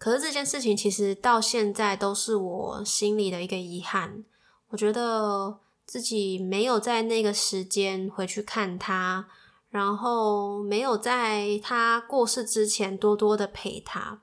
[0.00, 4.24] 可是这件事情其实到现在都是我心里的一个遗憾。
[4.70, 9.28] 我觉得自己没有在那个时间回去看他，
[9.68, 14.22] 然后没有在他过世之前多多的陪他。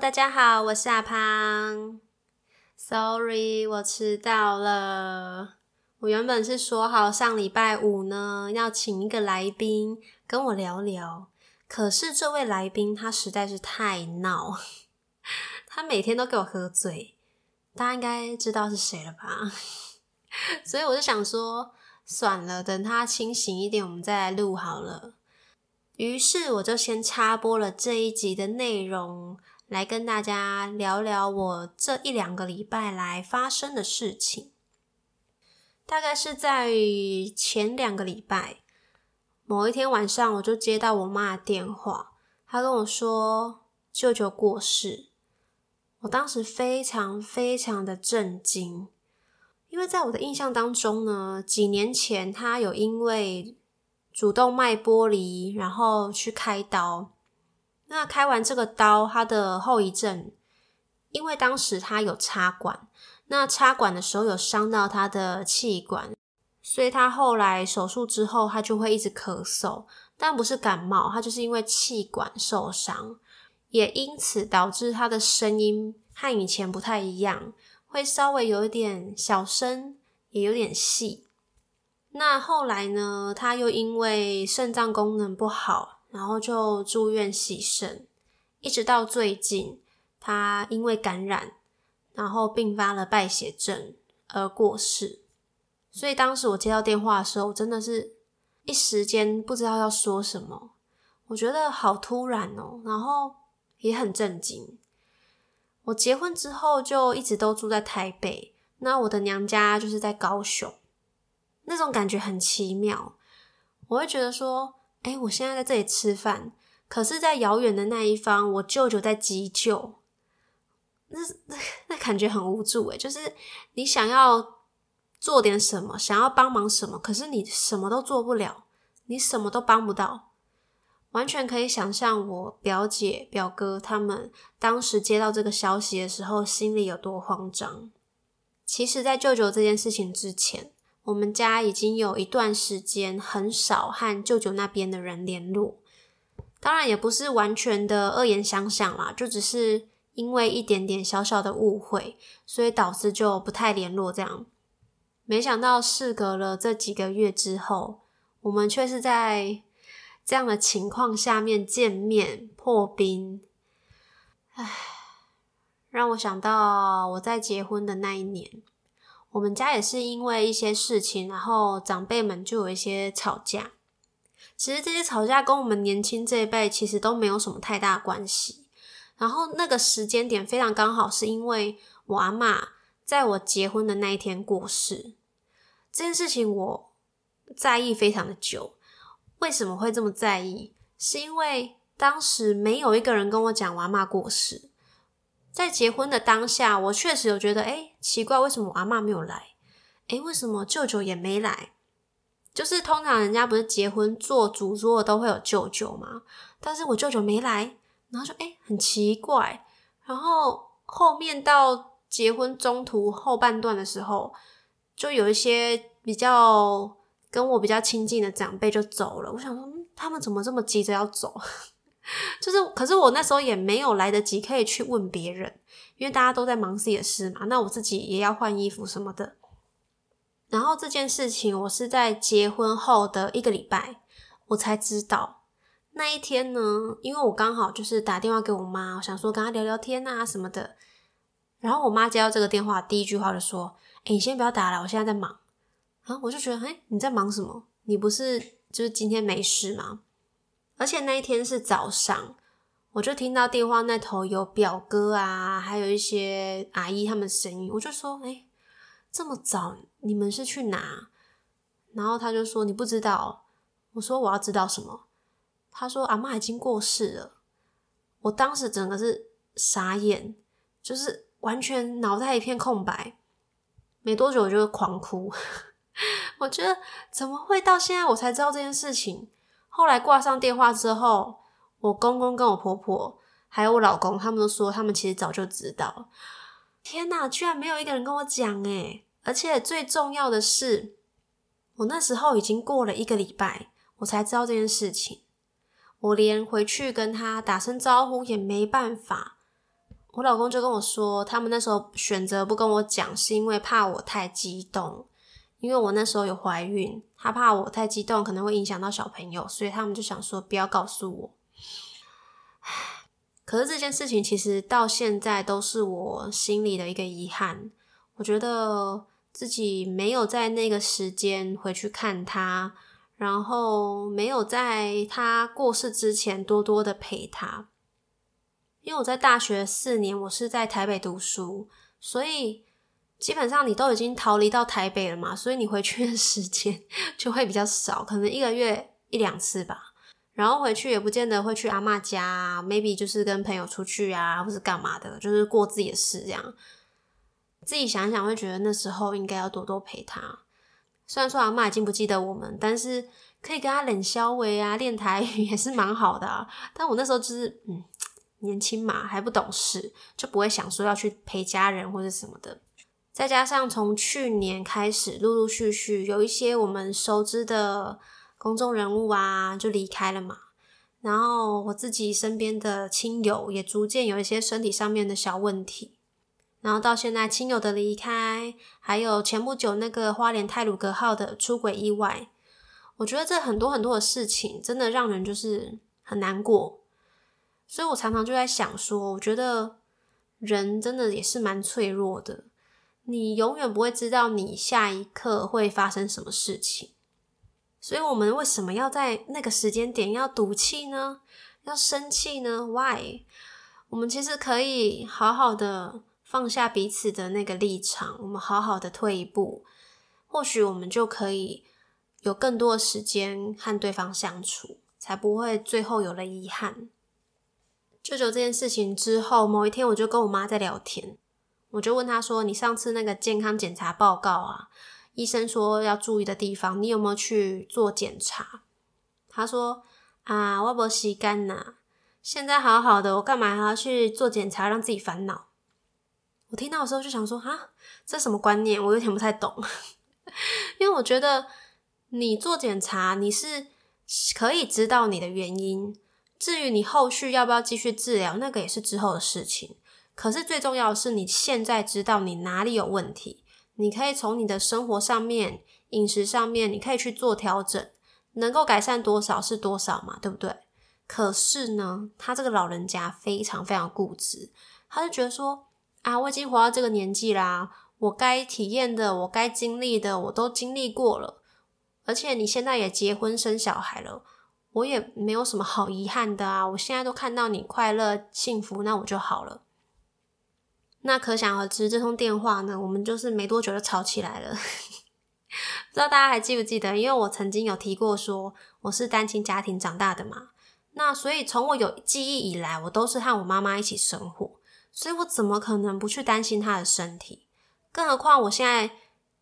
[0.00, 2.00] 大家好，我是阿胖。
[2.74, 5.56] Sorry，我迟到了。
[5.98, 11.28] 我原本是说好上礼拜五呢要请一个来宾跟我聊聊，
[11.68, 14.56] 可是这位来宾他实在是太闹，
[15.68, 17.18] 他每天都给我喝醉。
[17.74, 19.52] 大家应该知道是谁了吧？
[20.64, 21.74] 所以我就想说，
[22.06, 25.16] 算了，等他清醒一点，我们再来录好了。
[25.96, 29.38] 于是我就先插播了这一集的内容。
[29.70, 34.50] 来跟大家聊聊我这一两个礼拜来发生的事情。
[35.86, 36.72] 大概是在
[37.36, 38.62] 前两个礼拜，
[39.44, 42.14] 某一天晚上，我就接到我妈的电话，
[42.48, 43.60] 她跟我说
[43.92, 45.10] 舅舅过世。
[46.00, 48.88] 我当时非常非常的震惊，
[49.68, 53.56] 因为在我的印象当中呢，几年前他有因为
[54.10, 57.12] 主动脉剥离，然后去开刀。
[57.92, 60.30] 那开完这个刀，他的后遗症，
[61.10, 62.86] 因为当时他有插管，
[63.26, 66.14] 那插管的时候有伤到他的气管，
[66.62, 73.16] 所以他后来手术之后，他就会一直咳嗽，但不是感冒，他就是因为气管受伤，
[73.70, 77.52] 也因此导致他的声音和以前不太一样，
[77.88, 79.96] 会稍微有一点小声，
[80.30, 81.26] 也有点细。
[82.12, 85.99] 那后来呢，他又因为肾脏功能不好。
[86.10, 88.04] 然后就住院洗肾，
[88.60, 89.80] 一直到最近，
[90.18, 91.52] 他因为感染，
[92.14, 93.94] 然后并发了败血症
[94.28, 95.20] 而过世。
[95.92, 98.16] 所以当时我接到电话的时候，真的是
[98.64, 100.72] 一时间不知道要说什么。
[101.28, 103.36] 我觉得好突然哦，然后
[103.78, 104.78] 也很震惊。
[105.84, 110.74] 我结婚之后就一直都住在台北，那我的娘家就是在高雄，
[111.66, 113.14] 那种感觉很奇妙。
[113.86, 114.74] 我会觉得说。
[115.02, 116.52] 哎，我现在在这里吃饭，
[116.86, 119.94] 可是，在遥远的那一方，我舅舅在急救，
[121.08, 121.56] 那那
[121.88, 123.34] 那感觉很无助诶就是
[123.74, 124.58] 你想要
[125.18, 128.64] 做点什么，想要帮忙什么，可是你什么都做不了，
[129.06, 130.32] 你什么都帮不到，
[131.12, 137.90] 完全可以想象我表姐表哥他们当时接到这个消息的时候，心里有多慌张。
[138.66, 140.72] 其实，在舅舅这件事情之前。
[141.04, 145.78] 我们家已经有一段时间很少和舅舅那边的人联络，
[146.60, 154.12] 当然也不是完全的恶言相向啦，就只是因为一点点小小的误会，所以导致就不太联络。
[154.12, 154.46] 这样，
[155.24, 158.02] 没想到事隔了这几个月之后，
[158.42, 159.62] 我们却是在
[160.26, 163.40] 这样的情况下面见面破冰。
[164.54, 164.70] 唉，
[165.88, 168.62] 让我想到我在结婚的那一年。
[169.32, 173.72] 我们家也是因为一些事情，然后长辈们就有一些吵架。
[174.56, 178.66] 其实这些吵架跟我们年轻这一辈其实都没有什么太大关系。
[179.16, 182.68] 然后那个时间点非常刚好，是因为我阿妈
[183.04, 185.14] 在我结婚的那一天过世。
[185.92, 186.92] 这件事情我
[187.56, 188.74] 在意非常的久。
[189.38, 190.74] 为什么会这么在意？
[190.98, 194.69] 是因为当时没有一个人跟我讲我阿妈过世。
[195.52, 199.54] 在结婚的当下，我确实有觉得，哎，奇怪，为什么我阿妈没有来？
[200.08, 201.72] 哎，为什么舅舅也没来？
[202.52, 206.22] 就是通常人家不是结婚做主桌都会有舅舅嘛，
[206.60, 207.76] 但是我舅舅没来，
[208.10, 209.64] 然后说，哎，很奇怪。
[210.04, 214.32] 然后后面到结婚中途后半段的时候，
[214.96, 216.96] 就有一些比较
[217.30, 219.30] 跟我比较亲近的长辈就走了。
[219.32, 219.64] 我想说，
[219.94, 221.40] 他们怎么这么急着要走？
[222.40, 225.60] 就是，可是我那时候也没有来得及可以去问别人，
[225.96, 227.46] 因为大家都在忙自己的事嘛。
[227.46, 229.36] 那我自己也要换衣服什么的。
[230.48, 234.00] 然后这件事情我是在结婚后的一个礼拜，
[234.48, 235.44] 我才知道。
[235.92, 236.60] 那一天呢，
[237.02, 240.76] 因为我刚好就是打电话给我妈，我想说跟她聊聊天啊什么的。
[241.58, 243.76] 然后我妈接到这个电话，第一句话就说
[244.06, 245.40] ：“哎，你先不要打了，我现在在忙。”
[246.04, 247.68] 啊，我就觉得，哎，你在忙什么？
[247.84, 248.40] 你不是
[248.72, 250.00] 就是今天没事吗？
[250.80, 252.36] 而且那一天是早上，
[252.92, 258.46] 我就听到电话那头有表哥啊，还有一些阿姨他们声音，我就说：“哎。”
[259.12, 261.10] 这么早，你们是去哪？
[261.92, 263.44] 然后他就说你不知道。
[263.94, 265.08] 我说我要知道什么？
[265.70, 267.32] 他说阿妈已经过世了。
[268.22, 270.36] 我当时整个是傻眼，
[270.80, 273.18] 就是完全脑袋一片空白。
[274.00, 275.30] 没多久我就狂哭。
[276.38, 276.78] 我觉得
[277.12, 279.28] 怎么会到现在我才知道这件事情？
[279.80, 281.38] 后来挂上电话之后，
[281.80, 283.18] 我公公跟我婆婆
[283.48, 286.10] 还有我老公，他们都说他们其实早就知道。
[286.82, 290.96] 天哪，居然没有一个人跟我讲诶而且最重要的是，
[291.76, 295.22] 我那时候已经过了一个礼拜，我才知道这件事情。
[296.00, 299.38] 我连回去跟他打声招呼也没办法。
[300.12, 305.06] 我老公就跟我说，他们那时候选择不跟我讲，是因为怕我太激动，
[305.60, 311.34] 因为我那时候有怀孕，他怕我太激动可能会影响到小朋友，所以他们就想说不要告诉我。
[313.44, 317.70] 可是这件事情其实到现在都是我心里的一个遗憾。
[318.14, 322.74] 我觉得自己没有在那个时间回去看他，
[323.16, 327.68] 然后没有在他过世之前多多的陪他。
[328.82, 331.68] 因为我在大学四年，我是在台北读书，
[331.98, 332.64] 所以
[333.20, 336.82] 基本上你都已经逃离到台北了嘛，所以你回去的时间
[337.18, 339.92] 就会比较少，可能一个月一两次吧。
[340.32, 346.54] 然后回去也不见得会去阿妈家啊，maybe 就是跟朋友出去啊，或是干嘛的，就是过自己的事这样。
[347.66, 350.38] 自己想想会觉得那时候应该要多多陪他。
[351.06, 353.06] 虽然说阿妈已经不记得我们，但是
[353.42, 356.48] 可以跟他冷消维啊，练台语也是蛮好的。
[356.72, 357.84] 但我那时候就是嗯
[358.38, 362.58] 年轻嘛，还不懂事，就不会想说要去陪家人或者什么的。
[363.20, 368.00] 再加上从去年开始，陆陆续续有一些我们熟知的。
[368.38, 370.38] 公众人物啊，就离开了嘛。
[371.02, 375.98] 然后我自己身边的亲友也逐渐有一些身体上面的小问题。
[376.60, 382.30] 然后到现在亲友的离开，还有前不久那个花莲泰鲁格号的出轨意外，
[382.96, 386.80] 我觉得这很多很多的事情，真的让人就是很难过。
[387.66, 389.76] 所以我常常就在想说，我觉得
[390.38, 392.44] 人真的也是蛮脆弱的，
[393.04, 396.90] 你永远不会知道你下一刻会发生什么事情。
[397.80, 401.22] 所以，我们为什么要在那个时间点要赌气呢？
[401.64, 403.24] 要生气呢？Why？
[403.88, 409.64] 我们其实可以好好的放下彼此的那个立场，我们好好的退一步，
[410.26, 411.64] 或许我们就可以
[412.20, 416.90] 有更多的时间和对方相处，才不会最后有了遗憾。
[418.02, 421.18] 舅舅这件事情之后，某一天我就跟我妈在聊天，
[421.70, 424.68] 我就问他说：“你上次那个健康检查报告啊？”
[425.14, 428.62] 医生说要注意的地方，你有没有去做检查？
[429.28, 429.82] 他说
[430.24, 431.74] 啊，我不洗干呐，
[432.22, 435.48] 现在好好的，我干嘛还要去做检查，让自己烦恼？
[436.50, 437.70] 我听到的时候就想说，哈，
[438.06, 438.82] 这什么观念？
[438.82, 439.54] 我有点不太懂。
[440.78, 441.46] 因为我觉得
[442.10, 443.66] 你做检查，你是
[444.34, 445.96] 可以知道你的原因，
[446.38, 449.76] 至于你后续要不要继续治疗，那个也是之后的事情。
[450.20, 453.42] 可是最重要的是，你现在知道你哪里有问题。
[453.76, 457.90] 你可以从你的生活上面、饮食上面，你可以去做调整，
[458.34, 460.54] 能够改善多少是多少嘛，对不对？
[461.06, 464.52] 可是呢，他这个老人家非常非常固执，
[464.90, 465.68] 他就觉得说
[466.02, 471.42] 啊，我已经活到这个年纪啦，我该体验的、我该经历的，我都经历过了，
[472.04, 474.22] 而且你现在也结婚生小孩了，
[474.72, 479.62] 我也没有什么好遗憾的啊，我现在都看到你快乐幸福，那我就好了。
[481.02, 484.50] 那可想而知，这通电话呢，我们就是没多久就吵起来了。
[485.90, 486.96] 不知道大家还记不记得？
[486.96, 490.50] 因为我曾经有提过，说我是单亲家庭长大的嘛。
[490.92, 494.60] 那所以从我有记忆以来，我都是和我妈妈一起生活，
[494.92, 497.46] 所以我怎么可能不去担心她的身体？
[497.90, 498.90] 更何况我现在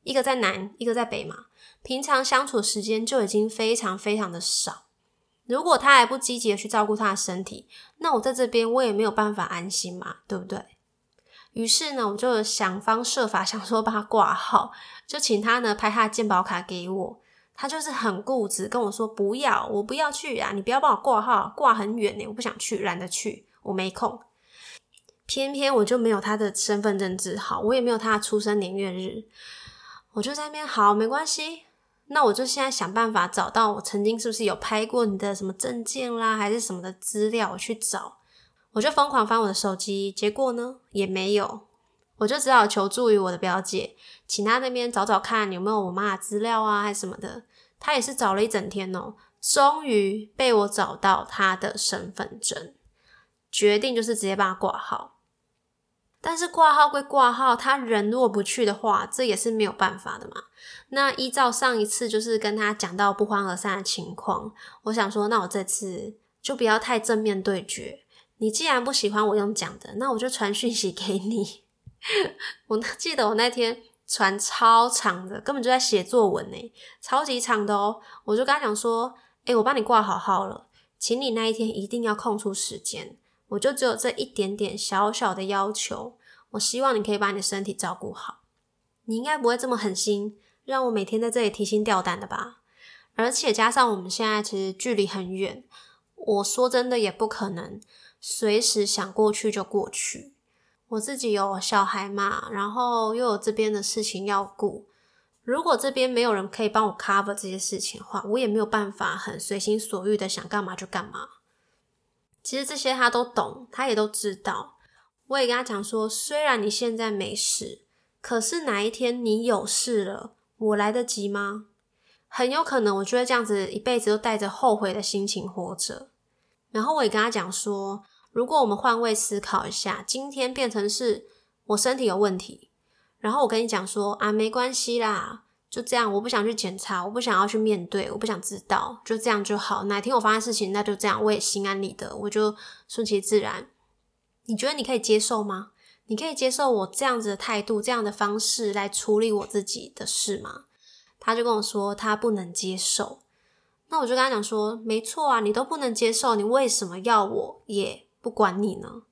[0.04, 1.46] 一个在南，一个在北嘛，
[1.82, 4.84] 平常相处时间就已经非常非常的少。
[5.44, 10.62] 如果他还不积极的去照顾他的身体，那我在这边我也没有办法安心嘛，对不对？
[11.58, 14.70] 于是呢，我就想方设法想说把他挂号，
[15.08, 17.20] 就请他呢拍他的健保卡给我。
[17.52, 20.52] 他就是很固执，跟我说不要，我不要去啊！
[20.54, 24.20] 你不要帮我挂号，挂很远呢，我不想去，懒得去，我没空。
[25.26, 29.24] 偏偏我就没有他的身份证字号，我也没有他的出生年月日。
[30.12, 31.64] 我就在那边好，没关系。
[32.06, 38.17] 那我就现在想办法找到我曾经是不是有拍过你的什么证件啦，还是什么的资料，我去找。
[38.78, 41.62] 我就疯狂翻我的手机，结果呢也没有。
[42.18, 47.42] 我就只好求助于我的表姐，请她那边找找看有没有我妈的资料啊，还是什么的。
[47.80, 52.72] 她也是找了一整天哦，终于被我找到她的身份证，
[53.50, 55.16] 决定就是直接帮她挂号。
[56.20, 60.34] 但是挂号归挂号，他人如果不去的话，这也是没有办法的嘛。
[60.90, 68.04] 那依照上一次就是跟他讲到不欢而散的情况，我想说，那我这次就不要太正面对决。
[68.38, 71.62] 你既然不喜欢我用讲的，那我就传讯息给你。
[72.68, 78.00] 我记得我那天传超长的，根本就在写作文呢，超级长的哦。
[78.24, 79.14] 我就跟他讲说，
[79.44, 80.68] 诶，我帮你挂好号了，
[80.98, 83.16] 请你那一天一定要空出时间。
[83.48, 86.16] 我就只有这一点点小小的要求，
[86.50, 88.40] 我希望你可以把你的身体照顾好。
[89.06, 92.60] 你应该不会这么狠心，让我每天在这里提心吊胆的吧？
[93.16, 95.64] 而且加上我们现在其实距离很远，
[96.14, 97.80] 我说真的也不可能
[98.30, 100.34] 随时想过去就过去。
[100.88, 104.86] 我自己有小孩嘛，然后又有这边的事情要顾。
[105.42, 111.20] 如果这边没有人可以帮我 cover 这些事情的话，我也没有办法很随心所欲的想干嘛就干嘛。
[112.42, 114.74] 其实这些他都懂，他也都知道。
[115.28, 117.86] 我也跟他讲说，虽然你现在没事，
[118.20, 121.64] 可是哪一天你有事了，我来得及吗？
[122.28, 126.10] 很有可能，我就会这样子一辈子都带着后悔的心情活着。
[126.70, 128.04] 然后我也跟他讲说，
[128.38, 131.26] 如果我们换位思考一下，今天变成是
[131.66, 132.70] 我身体有问题，
[133.18, 135.42] 然后我跟你讲说啊，没关系啦。
[135.68, 139.82] 就这样，我不想去检查，我不想要去面对，我不想知道，就这样就好。
[139.86, 142.54] 哪天我发生事情，那就这样，我也心安理得，我就
[142.86, 143.68] 顺其自然。
[144.44, 145.72] 你觉得你可以接受吗？
[146.06, 150.66] 你可以接受我这样子的态度、这样的方式来处理我自己的事吗？
[151.18, 153.18] 他就跟我说他不能接受。
[153.88, 159.04] 那我就跟他讲说，没错啊，你都不能接受，你为什么要我也不管你呢？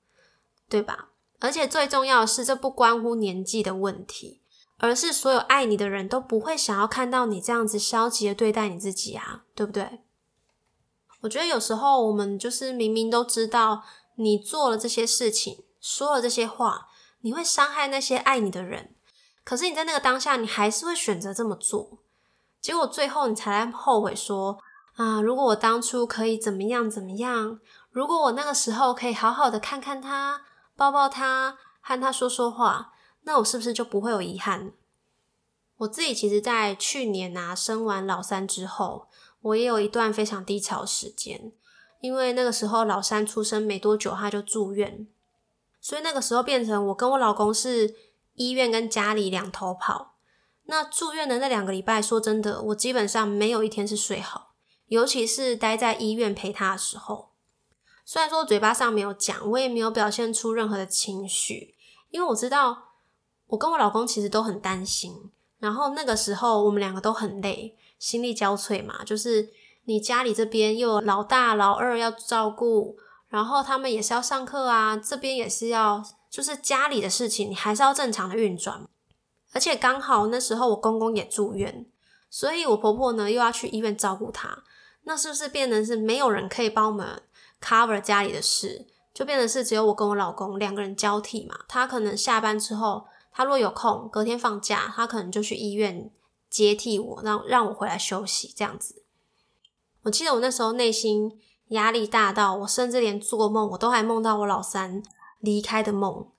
[0.69, 1.09] 对吧？
[1.39, 4.43] 而且最重要的是，这不关乎年纪的问题。
[4.77, 10.03] 而是所有爱你的人都不会想要看到你这样子消极的对待你自己啊，对不对？
[11.23, 13.85] 我觉得有时候我们就是明明都知道
[14.17, 16.89] 你做了这些事情，说了这些话，
[17.23, 18.95] 你会伤害那些爱你的人，
[19.45, 22.01] 可是你在那个当下，你还是会选择这么做，
[22.61, 24.59] 结果最后你才来后悔说
[24.97, 27.61] 啊，如果我当初可以怎么样怎么样，
[27.97, 30.43] 如果我那个时候可以好好的看看他，
[30.77, 32.93] 抱抱他，和他说说话。
[33.23, 34.75] 那我是不是就不会有遗憾？
[35.79, 39.09] 我自己其实，在去年啊生完老三之后，
[39.41, 41.55] 我也有一段非常低潮时间，
[42.03, 45.09] 因为那个时候老三出生没多久，他就住院，
[45.81, 47.95] 所以那个时候变成我跟我老公是
[48.35, 50.17] 医院跟家里两头跑。
[50.65, 54.53] 那住院的那两个礼拜，说真的，我基本上没有一天是睡好，
[54.89, 57.31] 尤其是待在医院陪他的时候。
[58.07, 61.75] 虽然说嘴巴上没有讲，我也没有表现出任何的情绪，
[62.09, 62.85] 因为我知道。
[63.49, 69.05] 我跟我老公其实都很担心，然后那个时候我们两个都很累，心力交瘁嘛。
[69.05, 69.49] 就是
[69.85, 72.99] 你家里这边又有老大、老二要照顾，
[73.29, 78.85] 然后他们也是要上课啊，这边也是要，就是家里的事情你还是要正常的运转。
[79.53, 81.87] 而且刚好那时候我公公也住院，
[82.29, 84.65] 所以我婆婆呢又要去医院照顾他，
[85.05, 87.23] 那是不是变成是没有人可以帮我们
[87.61, 91.61] cover 家里的事，就变成是只有我跟我老公两个人交替嘛？
[91.69, 93.07] 他可能下班之后。
[93.39, 96.11] 他若有空，隔天放假，他可能就去医院
[96.49, 99.03] 接替我，让让我回来休息这样子。
[100.05, 105.03] 我记得我那时候内心压力大到，我甚至连做梦，我都还梦到我老三
[105.41, 106.31] 离开的梦。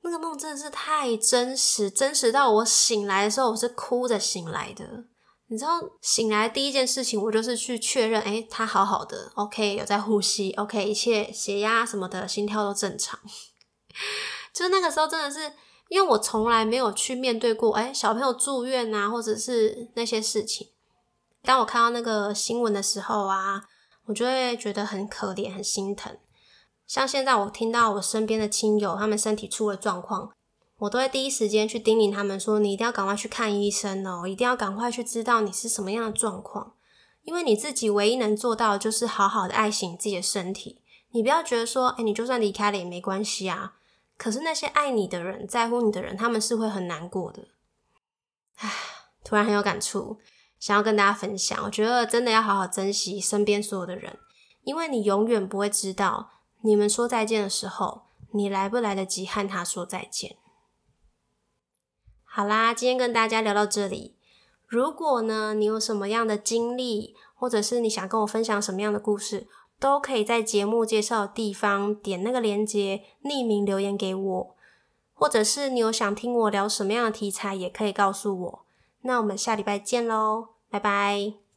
[0.00, 5.04] 那个梦真的是太真实，真实到我醒来的时候，我是哭着醒来的。
[5.48, 13.18] 你知道，醒来第一件事情，我就是去确认，诶，他好好的，OK，有在呼吸，OK，一切血压什么的，心跳都正常。
[14.54, 15.52] 就是那个时候，真的是。
[15.90, 20.68] 因为我从来没有去面对过，哎，小朋友住院啊，或者是那些事情。
[21.42, 23.62] 当我看到那个新闻的时候啊，
[24.04, 26.14] 我就会觉得很可怜、很心疼。
[26.86, 30.30] 像现在我听到我身边的亲友他们身体出了状况，
[30.78, 36.74] 我都会第一时间去叮咛他们说：“你一定要赶快去看医生哦，一定要赶快去知道你是什么样的状况。
[37.22, 40.80] 因为你自己唯一能做到的就是好好的爱惜你自己的身体。
[41.10, 43.74] 你不要觉得说，哎，你就算离开了也没关系啊。”
[44.16, 47.48] 可是那些爱你的人、在乎你的人，他们是会很难过的。
[48.56, 48.72] 唉，
[49.22, 50.18] 突然很有感触，
[50.58, 51.56] 想要跟大家分享。
[51.64, 54.18] 我觉得真的要好好珍惜身边所有的人，
[54.64, 56.30] 因为你永远不会知道，
[56.62, 60.36] 你们说再见的时候，你来不来得及和他说再见。
[62.38, 64.14] 好啦，今天跟大家聊到这里。
[64.68, 69.48] 如果呢，你有什么样的经历，或者是你想跟我分享什么样的故事，
[69.80, 74.56] 都可以在节目介绍的地方点那个链接，匿名留言给我。
[75.14, 78.64] 或者是你有想听我聊什么样的题材，也可以告诉我。
[79.00, 81.47] 那我们下礼拜见喽，拜拜。